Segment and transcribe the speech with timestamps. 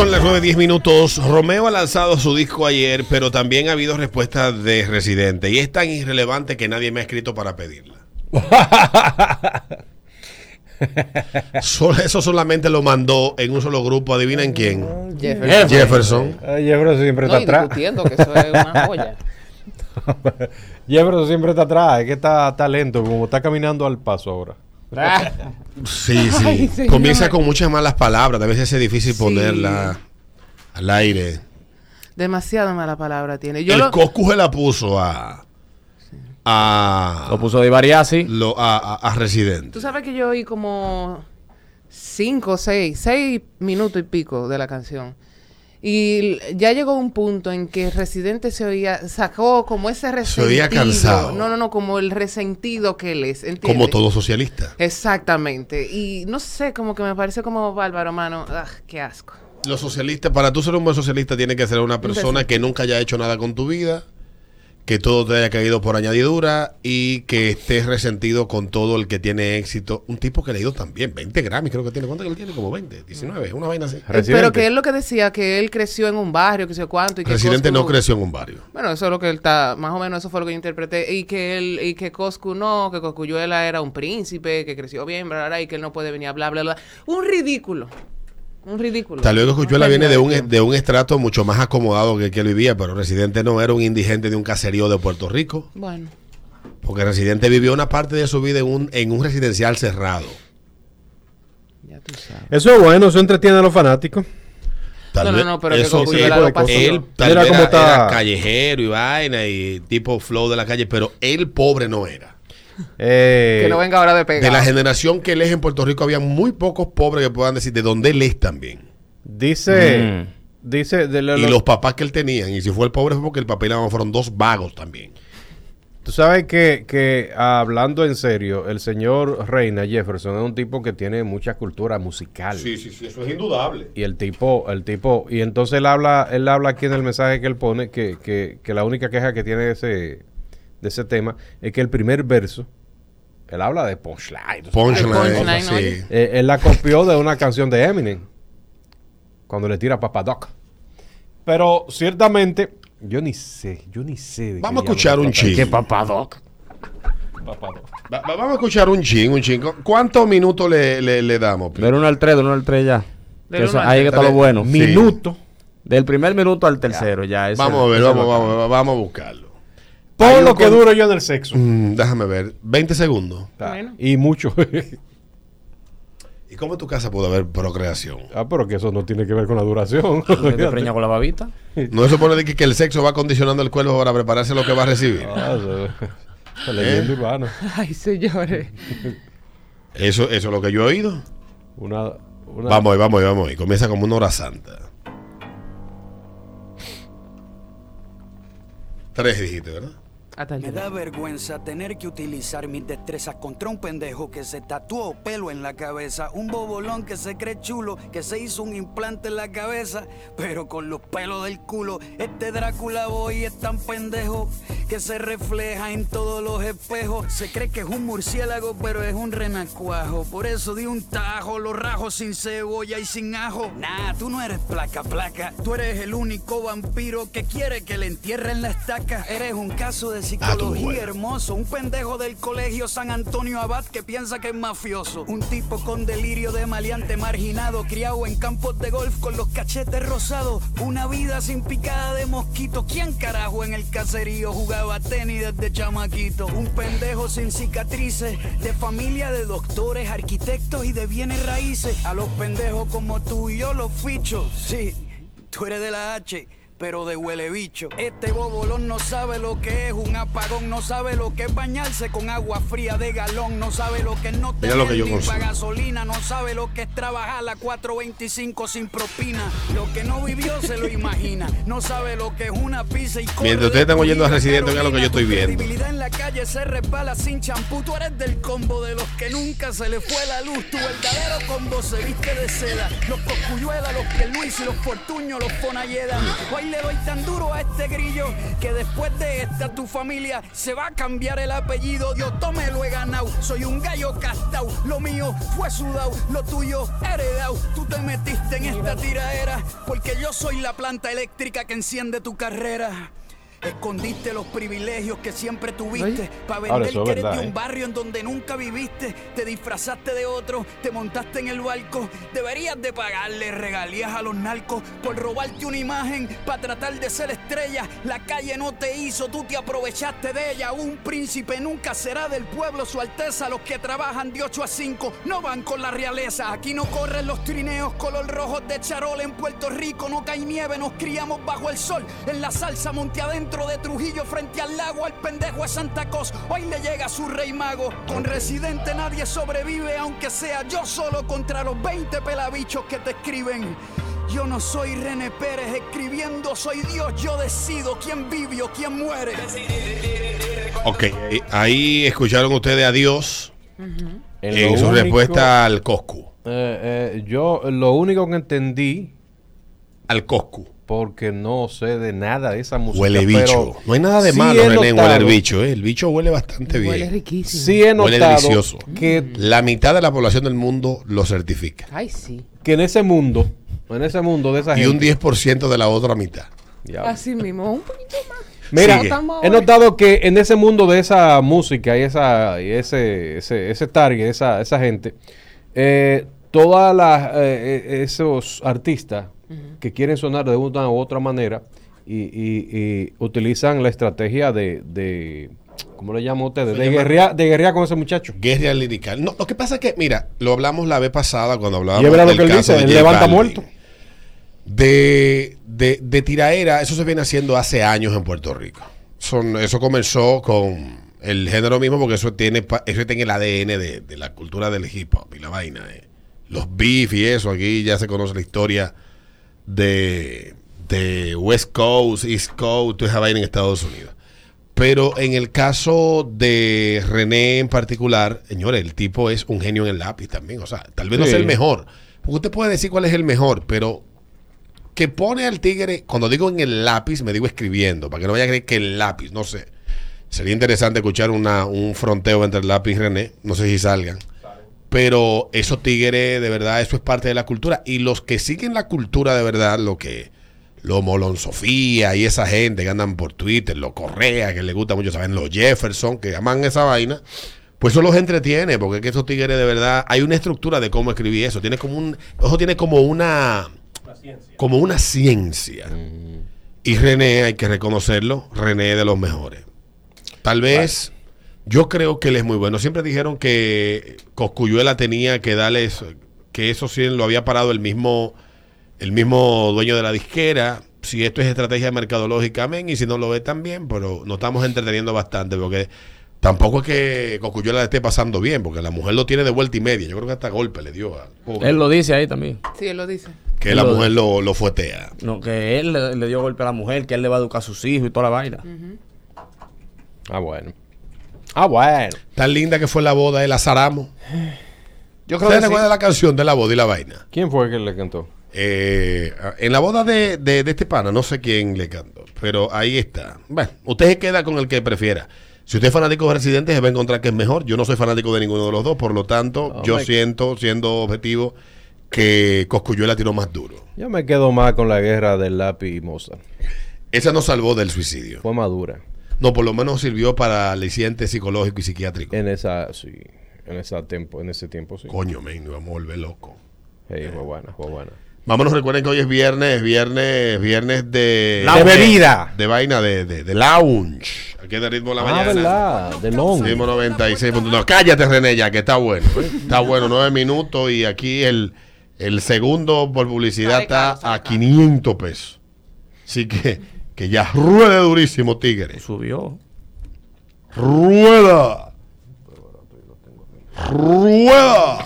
[0.00, 1.18] Son las 9.10 minutos.
[1.28, 5.50] Romeo ha lanzado su disco ayer, pero también ha habido respuestas de Residente.
[5.50, 7.96] Y es tan irrelevante que nadie me ha escrito para pedirla.
[12.02, 14.14] Eso solamente lo mandó en un solo grupo.
[14.14, 15.18] ¿Adivinen quién?
[15.20, 15.68] Jefferson.
[15.68, 16.36] Jefferson.
[16.48, 17.62] Ay, Jefferson siempre No, está atrás.
[17.64, 19.16] discutiendo que eso es una joya.
[20.88, 22.00] Jefferson siempre está atrás.
[22.00, 24.54] Es que está, está lento, como está caminando al paso ahora.
[25.84, 26.44] Sí, sí.
[26.80, 26.86] Ay.
[26.88, 28.40] Comienza con muchas malas palabras.
[28.42, 29.18] A veces es difícil Sí.
[29.22, 29.98] ponerla
[30.74, 31.40] al aire.
[32.16, 33.64] Demasiada mala palabra tiene.
[33.64, 35.46] Yo el lo, Coscu se la puso a.
[36.44, 37.26] A.
[37.30, 38.24] Lo puso de Variasi.
[38.24, 39.70] lo- a, a- a Residente.
[39.70, 41.24] Tú sabes que yo oí como
[41.88, 45.14] cinco, seis, seis minutos y pico de la canción.
[45.82, 50.48] Y ya llegó un punto en que Residente se oía, sacó como ese Se resentido.
[50.48, 51.32] oía cansado.
[51.32, 53.44] No, no, no, como el resentido que él es.
[53.44, 53.72] ¿entiendes?
[53.72, 54.74] Como todo socialista.
[54.78, 55.90] Exactamente.
[55.90, 58.44] Y no sé, como que me parece como bárbaro, mano.
[58.48, 59.34] Ah, qué asco.
[59.66, 62.82] Los socialistas, para tú ser un buen socialista, tiene que ser una persona que nunca
[62.82, 64.04] haya hecho nada con tu vida,
[64.90, 69.20] que todo te haya caído por añadidura y que estés resentido con todo el que
[69.20, 70.02] tiene éxito.
[70.08, 72.08] Un tipo que le ha ido también, 20 Grammys creo que tiene.
[72.08, 72.50] ¿Cuánto que él tiene?
[72.52, 73.98] Como 20, 19, una vaina así.
[74.08, 74.32] Residente.
[74.32, 77.20] Pero que él lo que decía, que él creció en un barrio, que sé cuánto.
[77.20, 78.58] Y que Residente Coscu- no creció en un barrio.
[78.72, 80.56] Bueno, eso es lo que él está, más o menos eso fue lo que yo
[80.56, 81.14] interpreté.
[81.14, 85.28] Y que él, y que Coscu no, que Coscuyuela era un príncipe, que creció bien,
[85.28, 86.76] bla, bla, bla, y que él no puede venir a bla, bla, bla.
[87.06, 87.88] Un ridículo.
[88.64, 89.22] Un ridículo.
[89.22, 90.48] Tal vez Cosculluela No viene de un, perdió.
[90.48, 93.72] de un estrato mucho más acomodado que el que él vivía, pero Residente no era
[93.72, 96.08] un indigente de un caserío de Puerto Rico, Bueno,
[96.82, 100.26] porque Residente vivió una parte de su vida en un, en un residencial cerrado.
[101.88, 102.42] ya tú sabes.
[102.50, 104.24] Eso es bueno, eso entretiene a los fanáticos.
[105.12, 106.68] Tal No, no, vez no, pero que eso Cosculluela sí, lo pasó.
[106.68, 111.12] Él tal era, está- era callejero y vaina y tipo flow de la calle, pero
[111.20, 112.36] él pobre no era.
[112.98, 114.42] Eh, Que no venga ahora de pegar.
[114.44, 117.54] De la generación que él es en Puerto Rico había muy pocos pobres que puedan
[117.54, 118.88] decir de dónde él es también.
[119.24, 120.26] Dice,
[120.62, 122.48] dice, de lo- Y lo- los papás que él tenía.
[122.48, 124.74] Y si fue el pobre fue porque el papá y la mamá fueron dos vagos
[124.74, 125.12] también.
[126.02, 130.92] tú sabes que, que hablando en serio, el señor Reina Jefferson es un tipo que
[130.92, 132.58] tiene mucha cultura musical.
[132.58, 133.88] sí, sí, eso es indudable.
[133.94, 137.40] Y el tipo, el tipo, y entonces él habla, él habla aquí en el mensaje
[137.40, 140.22] que él pone que, que, que la única queja que tiene ese,
[140.80, 142.66] de ese tema es que el primer verso,
[143.48, 144.64] él habla de punchline.
[144.72, 146.04] Punchline, punchline, sí.
[146.10, 148.20] Eh, él la copió de una canción de Eminem.
[149.46, 150.48] Cuando le tira a Papa Doc.
[151.44, 154.54] Pero ciertamente, yo ni sé, yo ni sé.
[154.54, 155.56] de Vamos a escuchar un chin.
[155.56, 156.36] ¿Qué papadoc?
[157.44, 157.90] Papa Doc.
[158.12, 159.60] Va- va- vamos a escuchar un chin, un chin.
[159.82, 161.72] ¿Cuántos minutos le, le- le damos?
[161.74, 163.04] Del 1 al 3, del 1 al 3 ya.
[163.48, 164.64] Del eso- ahí está lo bueno.
[164.64, 164.70] Sí.
[164.70, 165.36] Minuto.
[165.82, 167.50] Del primer minuto al tercero ya.
[167.50, 169.49] ese- Vamos a ver, vamos, vamos, vamos a buscarlo.
[170.20, 171.54] Por Hay lo que con- duro yo en el sexo.
[171.56, 172.54] Mm, déjame ver.
[172.62, 173.48] 20 segundos.
[173.58, 173.94] Bueno.
[173.98, 174.52] Y mucho.
[176.50, 178.18] ¿Y cómo en tu casa puede haber procreación?
[178.34, 180.22] ah, pero que eso no tiene que ver con la duración.
[180.26, 180.36] ¿Te
[180.68, 181.48] preña con la babita?
[181.90, 184.62] No se supone de que, que el sexo va condicionando el cuerpo para prepararse lo
[184.62, 185.26] que va a recibir.
[185.26, 185.56] Ah,
[186.68, 187.50] es leyenda urbana.
[187.76, 188.66] Ay, señores.
[189.94, 191.22] Eso, eso es lo que yo he oído.
[191.78, 192.12] Una,
[192.46, 193.56] una- Vamos ahí, vamos ahí, vamos ahí.
[193.56, 194.80] Comienza como una hora santa.
[199.14, 199.90] Tres dijiste, ¿verdad?
[200.36, 205.50] Me da vergüenza tener que utilizar mis destrezas contra un pendejo que se tatuó pelo
[205.50, 209.36] en la cabeza, un bobolón que se cree chulo, que se hizo un implante en
[209.36, 211.98] la cabeza, pero con los pelos del culo.
[212.18, 214.48] Este Drácula Boy es tan pendejo
[214.90, 217.32] que se refleja en todos los espejos.
[217.32, 220.24] Se cree que es un murciélago, pero es un renacuajo.
[220.24, 223.70] Por eso di un tajo, los rajos sin cebolla y sin ajo.
[223.78, 225.54] Nah, tú no eres placa, placa.
[225.62, 229.22] Tú eres el único vampiro que quiere que le entierren la estaca.
[229.28, 231.00] Eres un caso de Ah, psicología bueno.
[231.00, 231.54] hermoso.
[231.54, 235.24] Un pendejo del colegio San Antonio Abad que piensa que es mafioso.
[235.28, 240.04] Un tipo con delirio de maleante marginado, criado en campos de golf con los cachetes
[240.04, 240.64] rosados.
[240.80, 242.86] Una vida sin picada de mosquito.
[242.88, 246.46] ¿Quién carajo en el caserío jugaba tenis desde chamaquito?
[246.46, 252.04] Un pendejo sin cicatrices, de familia de doctores, arquitectos y de bienes raíces.
[252.04, 254.50] A los pendejos como tú y yo los ficho.
[254.56, 254.94] Sí,
[255.50, 257.90] tú eres de la H pero de huele bicho.
[257.98, 262.08] Este bobolón no sabe lo que es un apagón, no sabe lo que es bañarse
[262.08, 265.10] con agua fría de galón, no sabe lo que es no tener que yo ni
[265.10, 265.38] consumo.
[265.38, 269.52] pa' gasolina, no sabe lo que es trabajar a 4.25 sin propina.
[269.74, 273.26] Lo que no vivió se lo imagina, no sabe lo que es una pizza y
[273.42, 275.62] Mientras de ustedes están oyendo a Residente, oigan lo que yo estoy viendo.
[275.62, 279.74] en la calle se resbala sin champú, tú eres del combo de los que nunca
[279.74, 284.34] se le fue la luz, tu verdadero combo se viste de seda, los coscuyuelas, los
[284.34, 286.18] Luis y los fortuños, los fonalleda,
[286.50, 288.26] baila le doy tan duro a este grillo
[288.60, 292.14] que después de esta tu familia se va a cambiar el apellido.
[292.14, 294.68] Dios tome lo he ganado, soy un gallo castao.
[294.84, 297.56] Lo mío fue sudado, lo tuyo heredado.
[297.74, 302.36] Tú te metiste en esta tiraera porque yo soy la planta eléctrica que enciende tu
[302.36, 303.10] carrera.
[303.62, 307.54] Escondiste los privilegios que siempre tuviste para vender eso que eres verdad, de un ¿eh?
[307.54, 309.14] barrio en donde nunca viviste.
[309.36, 312.08] Te disfrazaste de otro, te montaste en el barco.
[312.32, 317.32] Deberías de pagarle regalías a los narcos por robarte una imagen para tratar de ser
[317.32, 317.86] estrella.
[318.04, 320.72] La calle no te hizo, tú te aprovechaste de ella.
[320.72, 323.50] Un príncipe nunca será del pueblo, su alteza.
[323.50, 326.50] Los que trabajan de 8 a 5 no van con la realeza.
[326.50, 329.20] Aquí no corren los trineos color rojo de charol.
[329.20, 332.06] En Puerto Rico no cae nieve, nos criamos bajo el sol.
[332.26, 335.04] En la salsa monte adentro de Trujillo frente al lago.
[335.04, 337.90] Al pendejo es Santa Cos, hoy le llega su rey mago.
[338.06, 343.76] Con residente nadie sobrevive, aunque sea yo solo contra los 20 pelabichos que te escriben.
[344.32, 349.32] Yo no soy René Pérez escribiendo, soy Dios, yo decido quién vive o quién muere.
[350.84, 356.20] Ok, eh, ahí escucharon ustedes a Dios En en lo su único- respuesta al Coscu.
[356.44, 359.14] Eh, eh, yo lo único que entendí,
[360.08, 360.66] Al Coscu.
[360.90, 363.00] Porque no sé de nada de esa música.
[363.02, 363.76] Huele pero bicho.
[363.86, 365.62] No hay nada de sí malo, René, huele bicho.
[365.62, 365.70] ¿eh?
[365.70, 367.12] El bicho huele bastante Huele bien.
[367.12, 367.62] riquísimo.
[367.62, 368.76] Sí he Huele delicioso.
[368.98, 371.86] que, La mitad de la población del mundo lo certifica.
[371.92, 372.44] Ay, sí.
[372.64, 373.48] que en ese mundo,
[373.88, 375.12] en ese mundo de esa Y gente.
[375.12, 376.46] un 10% de la otra mitad.
[377.04, 378.38] Así mismo, un poquito más.
[378.72, 379.14] Mira, Sigue.
[379.44, 383.86] He notado que en ese mundo de esa música y esa y ese, ese, ese
[383.86, 385.14] target, esa, esa gente,
[385.72, 389.26] eh, todas las eh, eh, esos artistas
[389.80, 391.62] que quieren sonar de una u otra manera
[392.06, 395.50] y, y- y utilizan la estrategia de, de
[395.96, 396.76] ¿cómo le llaman ustedes?
[396.78, 398.32] De guerrear, de guerrear con ese muchacho.
[398.38, 399.22] Guerra lirical.
[399.24, 402.06] No, lo que pasa es que, mira, lo hablamos la vez pasada cuando hablábamos Y
[402.06, 403.34] es verdad lo del que él caso dice, de levanta Balvin.
[403.36, 403.64] muerto.
[404.64, 408.80] De, de, de tiraera, eso se viene haciendo hace años en Puerto Rico.
[409.18, 413.78] Son, eso comenzó con el género mismo porque eso tiene, pa- eso tiene el ADN
[413.78, 415.84] de, de la cultura del hip hop y la vaina.
[415.90, 416.04] eh.
[416.50, 418.94] Los beef y eso, aquí ya se conoce la historia
[419.66, 420.54] de,
[420.88, 424.14] de West Coast, East Coast, toda esa vaina en Estados Unidos.
[424.74, 429.90] Pero en el caso de René en particular, señores, el tipo es un genio en
[429.90, 430.62] el lápiz también.
[430.62, 431.86] O sea, tal vez no sea el mejor.
[432.22, 434.02] Porque usted puede decir cuál es el mejor, pero
[434.94, 438.32] que pone al tigre, cuando digo en el lápiz, me digo escribiendo, para que no
[438.32, 439.66] vaya a creer que el lápiz, no sé.
[440.30, 444.18] Sería interesante escuchar una, un fronteo entre el lápiz y René, no sé si salgan.
[444.90, 447.82] Pero esos tigres, de verdad, eso es parte de la cultura.
[447.86, 450.32] Y los que siguen la cultura de verdad, lo que,
[450.82, 454.94] lo Molon Sofía y esa gente que andan por Twitter, los Correa, que les gusta
[454.94, 457.22] mucho, saben, los Jefferson, que aman esa vaina,
[457.78, 460.90] pues eso los entretiene, porque es que esos tigres de verdad, hay una estructura de
[460.90, 461.60] cómo escribir eso.
[461.60, 463.70] Tiene como un, eso tiene como una,
[464.56, 465.88] como una ciencia.
[466.82, 469.64] Y René, hay que reconocerlo, René es de los mejores.
[470.42, 471.12] Tal vez,
[471.66, 472.78] yo creo que él es muy bueno.
[472.78, 476.06] Siempre dijeron que Coscuyuela tenía que darle eso,
[476.52, 478.34] que eso sí lo había parado el mismo,
[478.98, 480.82] el mismo dueño de la disquera.
[481.02, 484.64] Si esto es estrategia mercadológica, amén, y si no lo ve también, pero nos estamos
[484.66, 485.88] entreteniendo bastante, porque
[486.40, 489.76] tampoco es que Coscuyuela le esté pasando bien, porque la mujer lo tiene de vuelta
[489.76, 490.08] y media.
[490.08, 492.60] Yo creo que hasta golpe le dio al pobre, Él lo dice ahí también.
[492.78, 493.28] Sí, él lo dice.
[493.58, 495.12] que la mujer lo, lo fuetea.
[495.22, 497.40] No, que él le, le dio golpe a la mujer, que él le va a
[497.40, 498.62] educar a sus hijos y toda la vaina.
[500.30, 500.72] Ah, bueno.
[501.54, 502.10] Ah, bueno.
[502.34, 504.10] Tan linda que fue la boda de la Saramo.
[505.26, 507.26] Yo ¿Ustedes recuerdan la canción de la boda y la vaina?
[507.30, 508.28] ¿Quién fue el que le cantó?
[508.52, 512.72] Eh, en la boda de, de- de este pana, no sé quién le cantó, pero
[512.74, 513.38] ahí está.
[513.48, 515.28] Bueno, usted se queda con el que prefiera.
[515.64, 517.64] Si usted es fanático de Residentes, se va a encontrar que es mejor.
[517.64, 520.56] Yo no soy fanático de ninguno de los dos, por lo tanto, Oh, yo siento,
[520.56, 521.54] siendo objetivo,
[522.10, 523.76] que Coscuyuela tiró más duro.
[523.96, 526.40] Yo me quedo más con la guerra del lápiz y Mozart.
[527.12, 528.40] Esa nos salvó del suicidio.
[528.40, 529.00] Fue madura.
[529.40, 532.36] No, por lo menos sirvió para aliciente psicológico y psiquiátrico.
[532.36, 533.12] En esa, sí.
[533.66, 535.08] En ese tiempo, en ese tiempo, sí.
[535.08, 536.52] Coño, men, nos vamos a volver locos.
[537.08, 538.10] Sí, fue buena, fue buena.
[538.46, 541.64] Vámonos, recuerden que hoy es viernes, viernes, viernes de...
[541.76, 542.52] De bebida.
[542.56, 544.56] De vaina, de, de, de lounge.
[544.62, 545.52] Aquí es de ritmo de la Ah, mañana.
[545.52, 546.18] verdad.
[546.20, 546.64] De long.
[546.64, 547.52] Ritmo 96.
[547.62, 549.26] No, cállate, René, ya, que está bueno.
[549.40, 549.50] ¿eh?
[549.62, 551.74] Está bueno, nueve minutos y aquí el,
[552.18, 555.60] el segundo por publicidad está a 500 pesos.
[556.24, 556.80] Así que,
[557.20, 558.98] que ya ruede durísimo, tigre.
[558.98, 559.58] Subió.
[560.74, 561.92] Rueda.
[563.90, 565.04] Rueda.